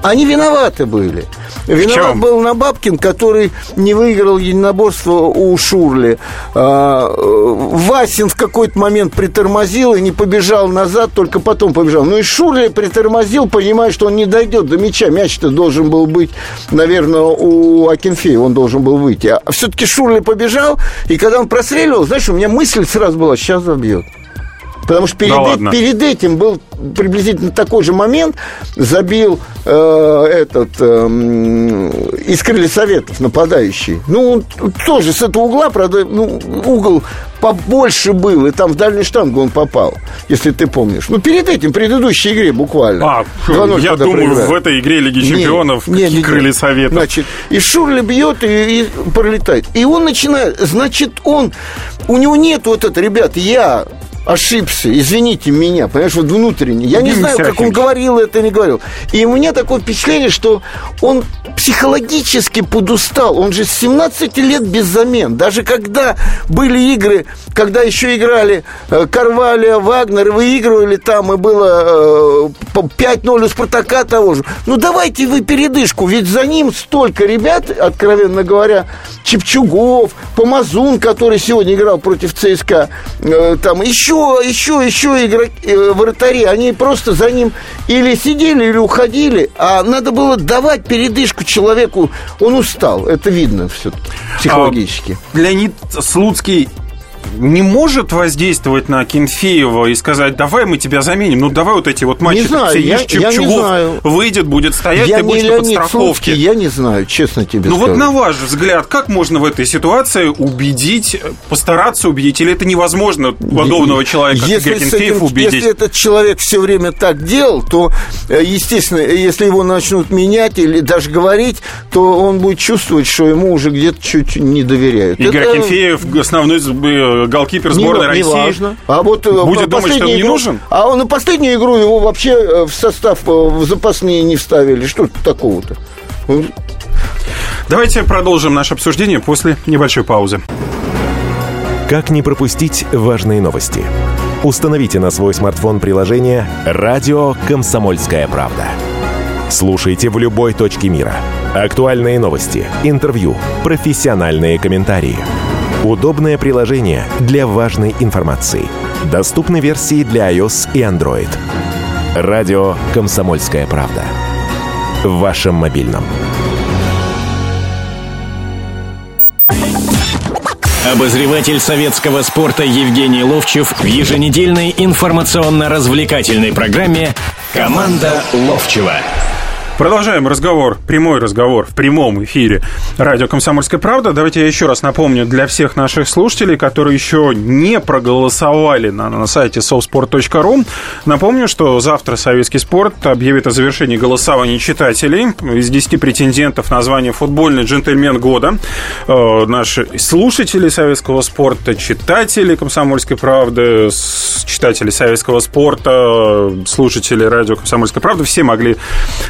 [0.03, 1.25] Они виноваты были.
[1.67, 6.17] Виноват был Набабкин, который не выиграл единоборство у Шурли.
[6.55, 12.03] А, Васин в какой-то момент притормозил и не побежал назад, только потом побежал.
[12.05, 15.09] Ну и Шурли притормозил, понимая, что он не дойдет до мяча.
[15.09, 16.31] Мяч-то должен был быть,
[16.71, 19.27] наверное, у Акинфея, он должен был выйти.
[19.27, 23.63] А все-таки Шурли побежал, и когда он простреливал, знаешь, у меня мысль сразу была, сейчас
[23.63, 24.05] забьет.
[24.87, 26.61] Потому что перед, да э, перед этим был
[26.95, 28.37] приблизительно такой же момент,
[28.75, 31.07] забил э, этот э,
[32.25, 33.99] из крылья советов нападающий.
[34.07, 34.43] Ну,
[34.85, 37.03] тоже с этого угла, правда, ну, угол
[37.41, 39.95] побольше был, и там в дальний штангу он попал,
[40.29, 41.09] если ты помнишь.
[41.09, 43.05] Ну, перед этим, предыдущей игре буквально.
[43.05, 44.47] А, я думаю, проиграли.
[44.47, 46.93] в этой игре Лиги Чемпионов не, какие не, крылья советов.
[46.93, 49.65] Значит, и Шурли бьет и, и пролетает.
[49.73, 51.51] И он начинает, значит, он,
[52.07, 53.85] у него нет вот это, ребят, я
[54.27, 56.85] ошибся, извините меня, понимаешь, вот внутренне.
[56.85, 58.81] Я не знаю, как он говорил это, не говорил.
[59.13, 60.61] И у меня такое впечатление, что
[61.01, 61.23] он
[61.55, 63.39] психологически подустал.
[63.39, 65.37] Он же с 17 лет без замен.
[65.37, 66.17] Даже когда
[66.49, 73.47] были игры, когда еще играли э, Карвалия, Вагнер, выигрывали там, и было 5-0 э, у
[73.47, 74.43] Спартака того же.
[74.65, 78.87] Ну, давайте вы передышку, ведь за ним столько ребят, откровенно говоря,
[79.23, 82.89] Чепчугов, Помазун, который сегодня играл против ЦСКА,
[83.21, 87.51] э, там еще еще, еще, еще игроки, э, вратари, они просто за ним
[87.87, 92.11] или сидели, или уходили, а надо было давать передышку человеку.
[92.39, 93.91] Он устал, это видно все
[94.39, 95.17] психологически.
[95.33, 96.69] А, Леонид Слуцкий
[97.37, 102.03] не может воздействовать на Кенфеева и сказать, давай мы тебя заменим, ну давай вот эти
[102.03, 103.99] вот матчи, не знаю, я, я не знаю.
[104.03, 106.33] выйдет, будет стоять, я ты будешь на подстраховке.
[106.33, 107.91] я не знаю, честно тебе Ну скажу.
[107.91, 113.33] вот на ваш взгляд, как можно в этой ситуации убедить, постараться убедить, или это невозможно
[113.33, 115.53] подобного человека, если как Кенфеев, убедить?
[115.53, 117.91] Если этот человек все время так делал, то,
[118.29, 121.57] э, естественно, если его начнут менять или даже говорить,
[121.91, 125.19] то он будет чувствовать, что ему уже где-то чуть не доверяют.
[125.19, 125.53] Игорь это...
[125.53, 128.23] Кенфеев, основной э, голкипер сборной не, России.
[128.23, 128.77] Не важно.
[128.87, 130.59] А вот э, будет думать, что он не нужен?
[130.69, 134.85] А он на последнюю игру его вообще э, в состав э, в запасные не вставили.
[134.85, 135.75] Что такого-то?
[137.69, 140.41] Давайте продолжим наше обсуждение после небольшой паузы.
[141.89, 143.83] Как не пропустить важные новости?
[144.43, 148.65] Установите на свой смартфон приложение «Радио Комсомольская правда».
[149.49, 151.15] Слушайте в любой точке мира.
[151.55, 155.17] Актуальные новости, интервью, профессиональные комментарии.
[155.87, 158.67] Удобное приложение для важной информации.
[159.09, 161.29] Доступны версии для iOS и Android.
[162.13, 164.03] Радио «Комсомольская правда».
[165.05, 166.03] В вашем мобильном.
[170.93, 177.15] Обозреватель советского спорта Евгений Ловчев в еженедельной информационно-развлекательной программе
[177.53, 178.95] «Команда Ловчева».
[179.77, 182.63] Продолжаем разговор, прямой разговор в прямом эфире
[182.97, 184.11] радио «Комсомольская правда».
[184.11, 189.27] Давайте я еще раз напомню для всех наших слушателей, которые еще не проголосовали на, на
[189.27, 190.65] сайте softsport.ru.
[191.05, 195.27] Напомню, что завтра Советский спорт объявит о завершении голосования читателей.
[195.55, 198.57] Из 10 претендентов на звание «Футбольный джентльмен года».
[199.07, 203.91] Э, наши слушатели советского спорта, читатели «Комсомольской правды»,
[204.47, 208.75] читатели советского спорта, слушатели радио «Комсомольская правда» все могли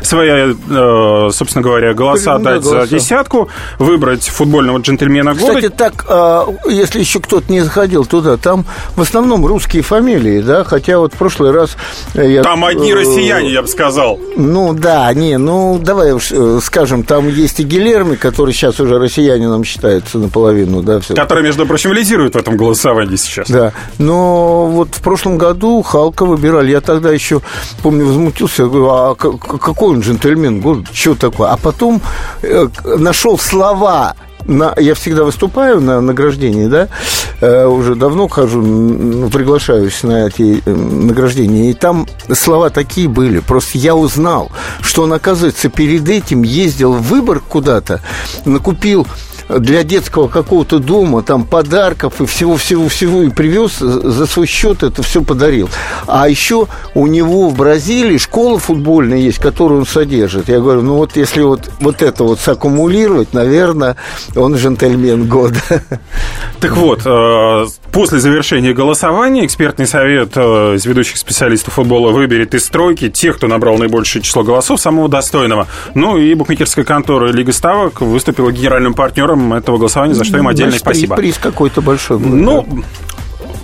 [0.01, 0.36] свои
[0.69, 2.85] Э, собственно говоря, голоса дать голоса.
[2.85, 5.55] за десятку, выбрать футбольного джентльмена года.
[5.55, 10.63] Кстати, так, а, если еще кто-то не заходил туда, там в основном русские фамилии, да,
[10.63, 11.77] хотя вот в прошлый раз...
[12.13, 14.19] Я, там одни э, россияне, я бы сказал.
[14.35, 18.99] Ну, да, не, ну, давай уж э, скажем, там есть и Гилерми, который сейчас уже
[18.99, 21.15] россиянином считается наполовину, да, все.
[21.15, 23.49] Который, между прочим, лидирует в этом голосовании сейчас.
[23.49, 27.41] Да, но вот в прошлом году Халка выбирали, я тогда еще,
[27.81, 30.26] помню, возмутился, я говорю, а какой он джентльмен?
[30.27, 31.49] Джентльмен года, что такое?
[31.49, 32.01] А потом
[32.41, 36.87] э, нашел слова на, я всегда выступаю на награждении, да,
[37.41, 43.39] э, уже давно хожу, приглашаюсь на эти э, награждения, и там слова такие были.
[43.39, 48.01] Просто я узнал, что он, оказывается, перед этим ездил в выбор куда-то,
[48.45, 49.05] накупил
[49.49, 55.23] для детского какого-то дома, там подарков и всего-всего-всего, и привез за свой счет это все
[55.23, 55.69] подарил.
[56.05, 60.49] А еще у него в Бразилии школа футбольная есть, которую он содержит.
[60.49, 63.95] Я говорю, ну вот если вот, вот это вот саккумулировать, наверное,
[64.35, 65.61] он джентльмен года.
[66.59, 72.65] Так вот, э, после завершения голосования экспертный совет э, из ведущих специалистов футбола выберет из
[72.65, 75.67] стройки тех, кто набрал наибольшее число голосов, самого достойного.
[75.93, 80.71] Ну и букмекерская контора Лига Ставок выступила генеральным партнером этого голосования, за что им отдельное
[80.71, 81.15] Значит, спасибо.
[81.15, 82.29] Приз какой-то большой был.
[82.29, 82.83] Ну, да?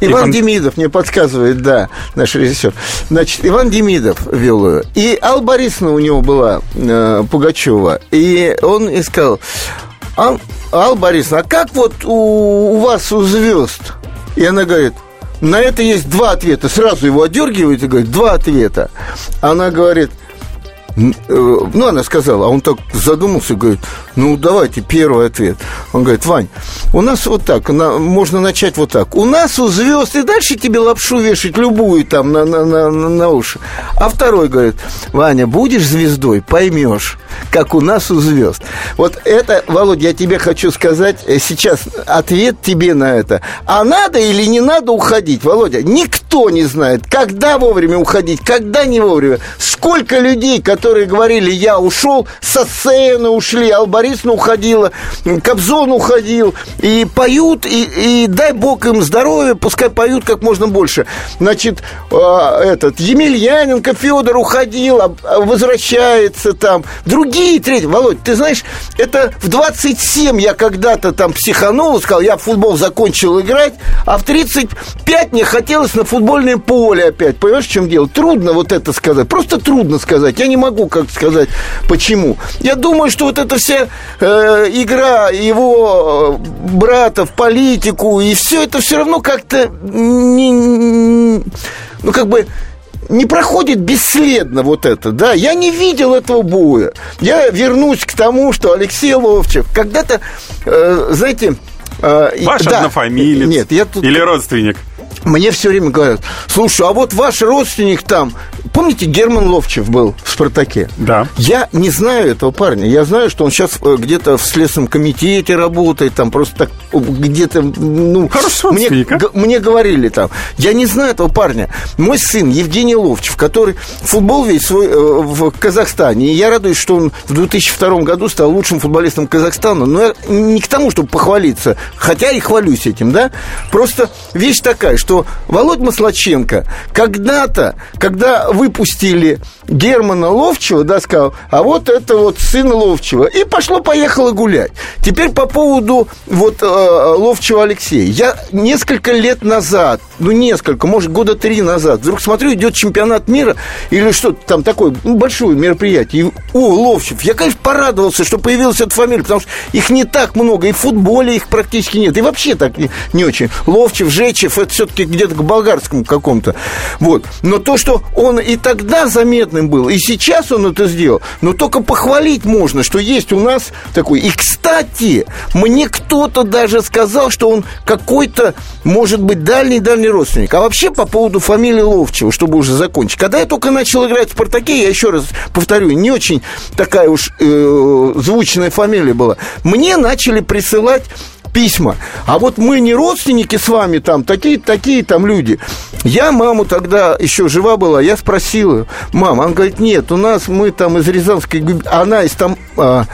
[0.00, 2.72] Иван Иван Демидов мне подсказывает, да, наш режиссер.
[3.08, 4.82] Значит, Иван Демидов вел ее.
[4.94, 8.00] И Ал Борисовна у него была, э, Пугачева.
[8.10, 9.38] И он искал,
[10.16, 10.40] Ал,
[10.72, 13.94] Ал Борисовна, а как вот у, у вас у звезд?
[14.36, 14.94] И она говорит,
[15.40, 16.68] на это есть два ответа.
[16.68, 18.90] Сразу его отдергивает и говорит, два ответа.
[19.40, 20.10] Она говорит,
[20.96, 23.80] ну, она сказала, а он так задумался говорит,
[24.16, 25.56] ну, давайте первый ответ.
[25.92, 26.48] Он говорит, Вань,
[26.92, 29.14] у нас вот так, на, можно начать вот так.
[29.14, 33.28] У нас у звезд, и дальше тебе лапшу вешать любую там на, на, на, на
[33.28, 33.58] уши.
[33.96, 34.74] А второй говорит,
[35.12, 37.18] Ваня, будешь звездой, поймешь,
[37.50, 38.62] как у нас у звезд.
[38.96, 43.40] Вот это, Володя, я тебе хочу сказать э, сейчас ответ тебе на это.
[43.64, 45.82] А надо или не надо уходить, Володя?
[45.82, 49.38] Никто не знает, когда вовремя уходить, когда не вовремя.
[49.58, 54.90] Сколько людей, которые говорили, я ушел, со сцены ушли, Алба Борисовна уходила,
[55.44, 61.06] Кобзон уходил, и поют, и, и дай бог им здоровья, пускай поют как можно больше.
[61.38, 67.86] Значит, э, этот, Емельяненко Федор уходил, а, а возвращается там, другие третьи.
[67.86, 68.64] Володь, ты знаешь,
[68.98, 73.74] это в 27 я когда-то там психанул, сказал, я в футбол закончил играть,
[74.06, 77.36] а в 35 мне хотелось на футбольное поле опять.
[77.36, 78.08] Понимаешь, в чем дело?
[78.08, 80.38] Трудно вот это сказать, просто трудно сказать.
[80.38, 81.48] Я не могу как сказать,
[81.88, 82.36] почему.
[82.60, 83.88] Я думаю, что вот эта вся
[84.20, 90.52] э, игра его э, брата в политику, и все это все равно как-то не,
[92.02, 92.46] ну, как бы
[93.08, 95.32] не проходит бесследно вот это, да.
[95.32, 96.92] Я не видел этого боя.
[97.20, 100.20] Я вернусь к тому, что Алексей Ловчев когда-то,
[100.66, 101.56] э, знаете...
[102.00, 103.48] Э, Ваш да, однофамилец?
[103.48, 104.04] Нет, я тут...
[104.04, 104.76] Или родственник?
[105.24, 108.32] Мне все время говорят, слушай, а вот ваш родственник там,
[108.72, 110.88] помните, Герман Ловчев был в «Спартаке»?
[110.96, 111.28] Да.
[111.36, 115.56] Я не знаю этого парня, я знаю, что он сейчас э, где-то в Следственном комитете
[115.56, 118.30] работает, там просто так где-то, ну...
[118.70, 120.30] мне, мне говорили там.
[120.58, 121.68] Я не знаю этого парня.
[121.98, 126.96] Мой сын Евгений Ловчев, который футбол весь свой э, в Казахстане, и я радуюсь, что
[126.96, 131.76] он в 2002 году стал лучшим футболистом Казахстана, но я не к тому, чтобы похвалиться,
[131.96, 133.30] хотя и хвалюсь этим, да,
[133.70, 141.88] просто вещь такая, что Володь Маслаченко когда-то, когда выпустили Германа Ловчева, да, сказал, а вот
[141.88, 143.24] это вот сын Ловчева.
[143.24, 144.72] И пошло-поехало гулять.
[145.02, 148.04] Теперь по поводу вот э, Ловчева Алексея.
[148.04, 153.56] Я несколько лет назад, ну, несколько, может, года три назад, вдруг смотрю, идет чемпионат мира
[153.90, 156.26] или что-то там такое, ну, большое мероприятие.
[156.26, 157.22] И, о, Ловчев.
[157.22, 160.78] Я, конечно, порадовался, что появилась эта фамилия, потому что их не так много, и в
[160.78, 163.48] футболе их практически нет, и вообще так не, не очень.
[163.66, 166.54] Ловчев, Жечев, это все-таки где-то к болгарскому какому-то.
[167.00, 167.24] Вот.
[167.42, 169.06] Но то, что он и тогда
[169.52, 173.72] заметным был, и сейчас он это сделал, но только похвалить можно, что есть у нас
[173.94, 174.20] такой.
[174.20, 180.52] И, кстати, мне кто-то даже сказал, что он какой-то, может быть, дальний-дальний родственник.
[180.54, 183.18] А вообще по поводу фамилии Ловчева, чтобы уже закончить.
[183.18, 186.42] Когда я только начал играть в «Спартаке», я еще раз повторю, не очень
[186.76, 191.04] такая уж э, звучная фамилия была, мне начали присылать
[191.52, 191.96] письма.
[192.26, 195.58] А вот мы не родственники с вами там, такие, такие там люди.
[196.04, 200.48] Я маму тогда еще жива была, я спросил ее, мам, она говорит, нет, у нас
[200.48, 203.04] мы там из Рязанской губернии, она из там, а,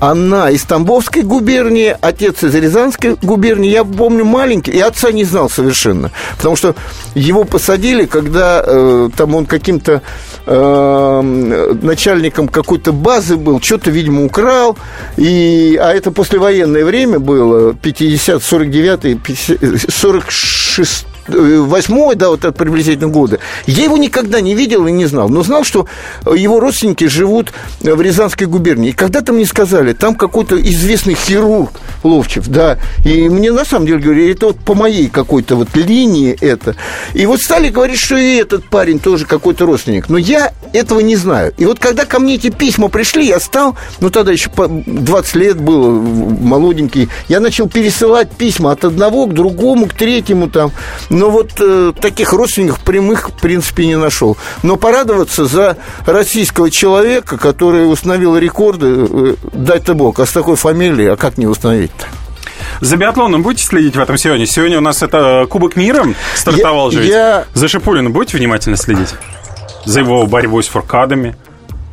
[0.00, 3.70] она из Тамбовской губернии, отец из Рязанской губернии.
[3.70, 6.10] Я помню маленький, и отца не знал совершенно.
[6.36, 6.74] Потому что
[7.14, 10.02] его посадили, когда э, там он каким-то
[10.46, 14.76] э, начальником какой-то базы был, что-то, видимо, украл.
[15.16, 23.38] И, а это послевоенное время было, 50, 49, 50, 46 восьмой, да, вот приблизительно года,
[23.66, 25.86] я его никогда не видел и не знал, но знал, что
[26.24, 28.90] его родственники живут в Рязанской губернии.
[28.90, 31.72] И когда-то мне сказали, там какой-то известный хирург
[32.02, 36.36] Ловчев, да, и мне на самом деле говорили, это вот по моей какой-то вот линии
[36.40, 36.76] это.
[37.14, 40.08] И вот стали говорить, что и этот парень тоже какой-то родственник.
[40.08, 41.52] Но я этого не знаю.
[41.56, 45.60] И вот когда ко мне эти письма пришли, я стал, ну тогда еще 20 лет
[45.60, 50.72] был молоденький, я начал пересылать письма от одного к другому, к третьему там.
[51.14, 54.36] Но вот э, таких родственников прямых, в принципе, не нашел.
[54.64, 61.10] Но порадоваться за российского человека, который установил рекорды, э, дай-то бог, а с такой фамилией,
[61.10, 62.06] а как не установить-то?
[62.80, 64.44] За биатлоном будете следить в этом сегодня?
[64.44, 66.04] Сегодня у нас это Кубок мира
[66.34, 67.06] стартовал я, же.
[67.06, 67.44] Я...
[67.54, 69.14] За Шипулина будете внимательно следить?
[69.84, 71.36] За его борьбой с фуркадами?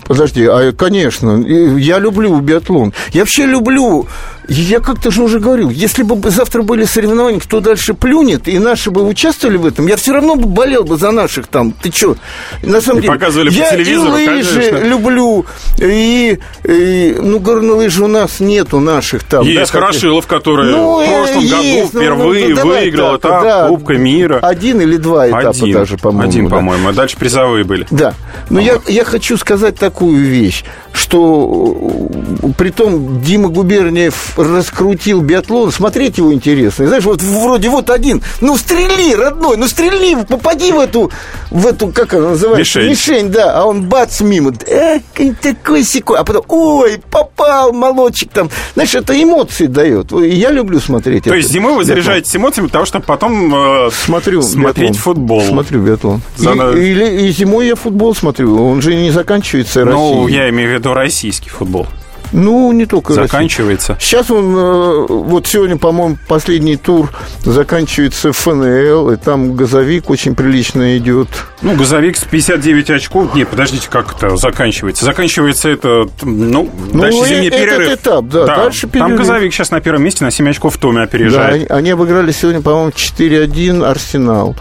[0.05, 1.37] Подожди, а, конечно,
[1.77, 2.91] я люблю биатлон.
[3.11, 4.07] Я вообще люблю
[4.51, 8.91] я как-то же уже говорил, если бы завтра были соревнования, кто дальше плюнет, и наши
[8.91, 11.71] бы участвовали в этом, я все равно бы болел бы за наших там.
[11.71, 12.17] Ты что?
[12.61, 14.87] На самом и деле, показывали я по телевизору, и лыжи конечно.
[14.87, 15.45] люблю,
[15.77, 19.45] и, и ну, горнолыжи у нас нету наших там.
[19.45, 23.43] Есть да, Хорошилов, который ну, в прошлом есть, году ну, впервые ну, ну, выиграл этап
[23.43, 24.39] да, Кубка мира.
[24.41, 26.29] Один или два этапа один, даже, по-моему.
[26.29, 26.55] Один, да.
[26.57, 27.87] по-моему, а дальше призовые были.
[27.89, 28.13] Да.
[28.49, 32.09] Но я, я хочу сказать такую вещь, что
[32.57, 36.83] при том Дима Губерниев раскрутил биатлон, смотреть его интересно.
[36.83, 41.11] И знаешь, вот вроде вот один, ну стрели, родной, ну стрели, попади в эту,
[41.49, 42.79] в эту, как она называется?
[42.79, 42.89] Мишень.
[42.89, 44.53] Мишень, да, а он бац мимо.
[44.67, 45.01] Эх,
[45.41, 46.17] такой секой.
[46.17, 48.49] А потом, ой, попал, молодчик там.
[48.73, 50.11] Знаешь, это эмоции дает.
[50.13, 51.23] И Я люблю смотреть.
[51.23, 51.37] То это.
[51.37, 54.93] есть зимой вы заряжаетесь эмоциями того, чтобы потом э, Смотрю смотреть биатлон.
[55.15, 55.41] футбол.
[55.41, 56.21] Смотрю биатлон.
[56.37, 58.65] И, За- или- и зимой я футбол смотрю.
[58.67, 60.37] Он же не заканчивается Ну, Россией.
[60.39, 61.87] я имею в виду российский футбол.
[62.31, 63.25] Ну, не только Россия.
[63.25, 63.97] Заканчивается.
[63.99, 67.09] Сейчас он, э, вот сегодня, по-моему, последний тур
[67.43, 71.27] заканчивается ФНЛ, и там газовик очень прилично идет.
[71.61, 73.35] Ну, газовик с 59 очков.
[73.35, 75.05] Не, подождите, как это заканчивается?
[75.05, 77.93] Заканчивается это, ну, Ну, дальше э- зимний этот перерыв.
[77.93, 79.17] этап, да, дальше Там перерыв.
[79.17, 81.53] газовик сейчас на первом месте на 7 очков в Томе Да, опережает.
[81.53, 84.55] они, они обыграли сегодня, по-моему, 4-1 Арсенал.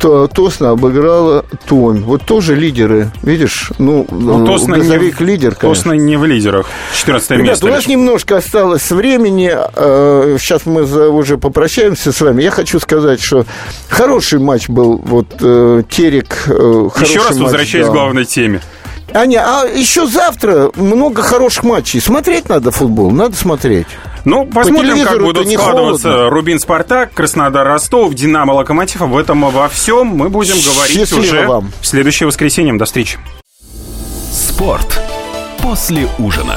[0.00, 2.02] То, Тосна обыграла Томь.
[2.02, 3.70] Вот тоже лидеры, видишь?
[3.78, 5.68] Ну, Ну, Тосна газовик не, лидер, конечно.
[5.68, 6.66] Тосна не в лидерах.
[6.94, 7.66] 14 Ребят, место.
[7.66, 9.52] у нас немножко осталось времени.
[9.74, 12.42] Э, Сейчас мы за- уже попрощаемся с вами.
[12.42, 13.44] Я хочу сказать, что
[13.88, 14.98] хороший матч был.
[15.04, 16.44] Вот э, Терек.
[16.46, 18.60] э, Еще раз матч возвращаясь к главной теме.
[19.14, 22.00] А, не, а еще завтра много хороших матчей.
[22.00, 23.86] Смотреть надо футбол, надо смотреть.
[24.24, 26.30] Ну, посмотрим, как будут не складываться холодно.
[26.30, 29.02] Рубин Спартак, Краснодар Ростов, Динамо Локомотив.
[29.02, 31.72] Об этом обо всем мы будем говорить Счастливо уже вам.
[31.82, 32.72] в следующее воскресенье.
[32.74, 33.18] До встречи.
[34.32, 34.98] Спорт
[35.60, 36.56] после ужина.